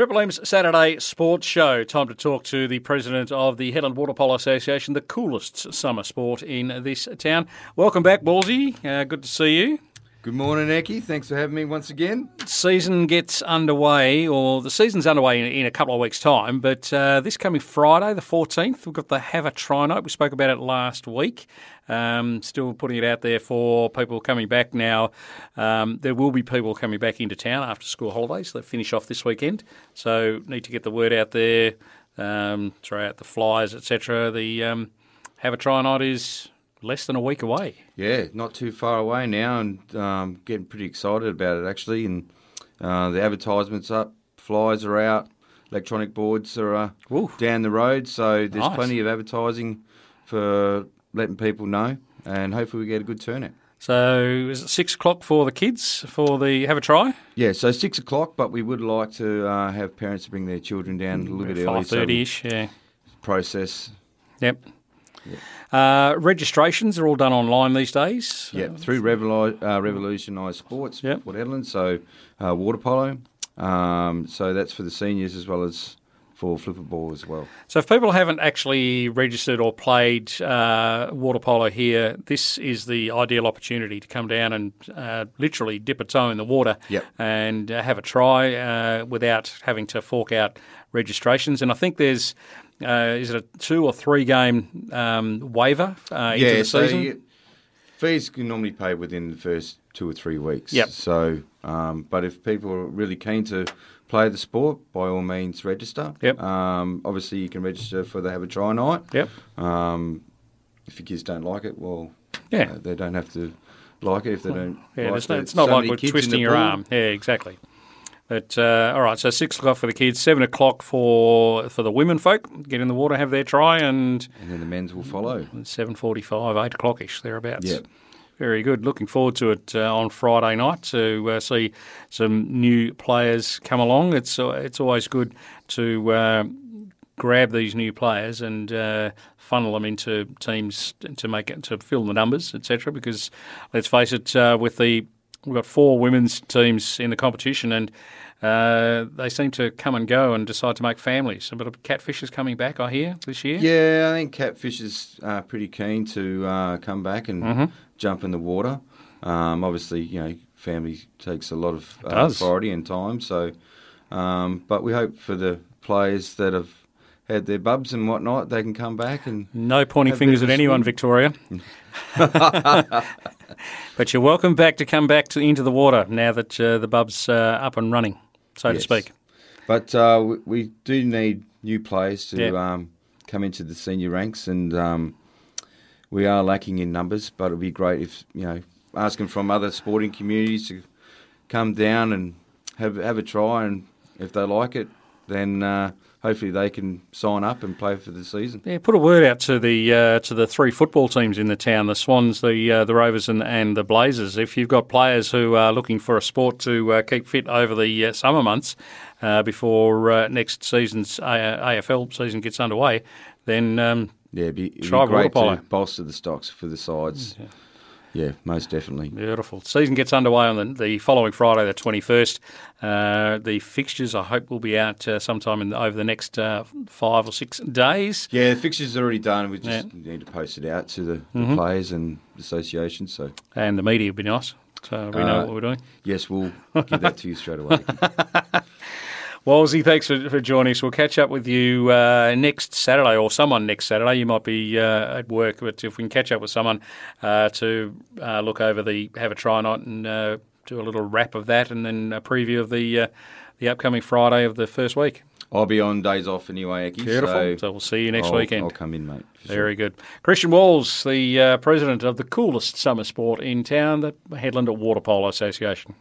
[0.00, 1.84] Triple M's Saturday Sports Show.
[1.84, 6.04] Time to talk to the president of the Hedland Water Polo Association, the coolest summer
[6.04, 7.46] sport in this town.
[7.76, 8.82] Welcome back, Ballsy.
[8.82, 9.78] Uh, good to see you.
[10.22, 11.02] Good morning, Eki.
[11.02, 12.28] Thanks for having me once again.
[12.44, 16.60] Season gets underway, or the season's underway in, in a couple of weeks' time.
[16.60, 20.04] But uh, this coming Friday, the 14th, we've got the Have a Try Night.
[20.04, 21.46] We spoke about it last week.
[21.88, 25.12] Um, still putting it out there for people coming back now.
[25.56, 28.52] Um, there will be people coming back into town after school holidays.
[28.52, 29.64] They finish off this weekend,
[29.94, 31.76] so need to get the word out there,
[32.18, 34.30] um, throw out the flyers, etc.
[34.30, 34.90] The um,
[35.36, 36.50] Have a Try Night is
[36.82, 37.76] less than a week away.
[37.96, 42.06] Yeah, not too far away now, and um, getting pretty excited about it actually.
[42.06, 42.30] And
[42.80, 45.28] uh, the advertisements up, flyers are out,
[45.70, 46.90] electronic boards are uh,
[47.38, 48.74] down the road, so there's Nice.
[48.76, 49.82] plenty of advertising
[50.24, 53.52] for letting people know, and hopefully we get a good turnout.
[53.78, 57.14] So is it six o'clock for the kids for the Have a Try?
[57.34, 60.98] Yeah, so six o'clock, but we would like to uh, have parents bring their children
[60.98, 61.64] down a little bit early.
[61.64, 62.44] Five thirty ish.
[62.44, 62.68] Yeah.
[63.22, 63.90] process.
[64.40, 64.64] Yep.
[65.72, 68.50] Uh, registrations are all done online these days.
[68.52, 71.24] Yeah, through Revolu- uh, Revolutionised Sports, Yep.
[71.24, 71.98] Port Hedland, so
[72.44, 73.18] uh, water polo.
[73.56, 75.96] Um, so that's for the seniors as well as
[76.40, 77.46] for flipper ball as well.
[77.68, 83.10] So if people haven't actually registered or played uh, water polo here, this is the
[83.10, 87.04] ideal opportunity to come down and uh, literally dip a toe in the water Yep.
[87.18, 90.58] and uh, have a try uh, without having to fork out
[90.92, 91.60] registrations.
[91.60, 92.34] And I think there's
[92.82, 97.02] uh, is it a two or three game um, waiver uh, into the so season?
[97.02, 97.20] you get-
[98.00, 100.72] fees can normally pay within the first two or three weeks.
[100.72, 100.88] Yep.
[100.88, 103.66] So, um, but if people are really keen to
[104.08, 106.14] play the sport, by all means register.
[106.22, 106.40] Yep.
[106.42, 109.02] Um, obviously, you can register for the Have a Try Night.
[109.12, 109.28] Yep.
[109.58, 110.22] Um,
[110.86, 112.10] if your kids don't like it, well,
[112.50, 112.72] Yeah.
[112.72, 113.52] uh, they don't have to
[114.00, 114.78] like it if they don't.
[114.96, 116.58] Yeah, like it's, not, the- it's not so like we're twisting your pool.
[116.62, 116.84] arm.
[116.90, 117.58] Yeah, exactly.
[118.30, 121.90] But uh, all right, so six o'clock for the kids, seven o'clock for for the
[121.90, 122.46] women folk.
[122.68, 125.48] Get in the water, have their try, and and then the men's will follow.
[125.64, 127.66] seven forty-five, eight o'clock ish thereabouts.
[127.66, 127.88] Yep.
[128.38, 128.84] Very good.
[128.84, 131.72] Looking forward to it uh, on Friday night to uh, see
[132.08, 134.14] some new players come along.
[134.14, 135.34] It's uh, it's always good
[135.68, 136.44] to uh,
[137.18, 142.04] grab these new players and uh, funnel them into teams to make it to fill
[142.04, 142.92] the numbers, etc.
[142.92, 143.32] Because
[143.72, 145.04] let's face it, uh, with the
[145.44, 147.90] we've got four women's teams in the competition and.
[148.42, 151.52] Uh, they seem to come and go and decide to make families.
[151.54, 153.58] But catfish is coming back, I hear, this year.
[153.58, 157.64] Yeah, I think Catfish is uh, pretty keen to uh, come back and Mm-hmm.
[157.98, 158.80] jump in the water.
[159.22, 163.20] Um, obviously, you know, family takes a lot of uh, priority and time.
[163.20, 163.52] So,
[164.10, 166.70] um, but we hope for the players that have
[167.28, 170.42] had their bubs and whatnot, they can come back and No pointing a bit fingers
[170.42, 170.82] at anyone.
[170.82, 171.34] Victoria.
[173.96, 176.88] but you're welcome back to come back to into the water now that uh, the
[176.88, 178.18] bub's uh, up and running,
[178.56, 179.12] so to speak.
[179.66, 182.72] But uh, we, we do need new players to Yeah.
[182.72, 182.90] um,
[183.26, 185.14] come into the senior ranks, and um,
[186.10, 187.30] we are lacking in numbers.
[187.30, 188.62] But it'd be great if you know
[188.94, 190.82] asking from other sporting communities to
[191.48, 192.34] come down and
[192.78, 193.86] have have a try, and
[194.18, 194.88] if they like it,
[195.30, 195.92] then uh,
[196.22, 198.60] hopefully they can sign up and play for the season.
[198.64, 201.56] Yeah, put a word out to the uh, to the three football teams in the
[201.56, 204.36] town: the Swans, the uh, the Rovers, and and the Blazers.
[204.36, 207.74] If you've got players who are looking for a sport to uh, keep fit over
[207.74, 208.76] the uh, summer months
[209.22, 211.22] uh, before uh, next season's A-
[211.82, 213.02] AFL season gets underway,
[213.46, 216.76] then um, Yeah, it'd be, it'd Try water great to bolster the stocks for the
[216.76, 217.36] sides.
[217.38, 217.46] Yeah,
[218.44, 219.08] most definitely.
[219.10, 219.60] Beautiful.
[219.62, 222.38] Season gets underway on the, the following Friday, the 21st.
[222.82, 226.38] Uh, the fixtures, I hope, will be out uh, sometime in the, over the next
[226.38, 228.28] uh, five or six days.
[228.30, 229.50] Yeah, the fixture's are already done.
[229.50, 229.82] We just Yeah.
[229.82, 230.10] Mm-hmm.
[230.10, 233.12] need to post it out to the, the players and associations.
[233.12, 234.54] So And the media would be nice.
[234.82, 235.80] So we know Uh, what we're doing.
[236.04, 236.52] yes, we'll
[236.86, 237.78] give that to you straight away.
[239.46, 240.82] Wallsy, thanks for, for joining us.
[240.82, 244.16] We'll catch up with you uh, next Saturday or someone next Saturday.
[244.16, 246.82] You might be uh, at work, but if we can catch up with someone
[247.22, 250.36] uh, to uh, look over the have a try night and uh,
[250.66, 253.06] do a little wrap of that and then a preview of the uh,
[253.58, 255.22] the upcoming Friday of the first week.
[255.52, 257.04] I'll be on days off anyway, Eki.
[257.04, 257.28] Beautiful.
[257.28, 258.64] So, So, we'll see you next I'll, weekend.
[258.64, 259.24] I'll come in, mate.
[259.34, 259.56] for sure.
[259.56, 259.94] Very good.
[260.22, 265.00] Christian Walls, the uh, president of the coolest summer sport in town, the Hedland Water
[265.00, 265.94] Polo Association.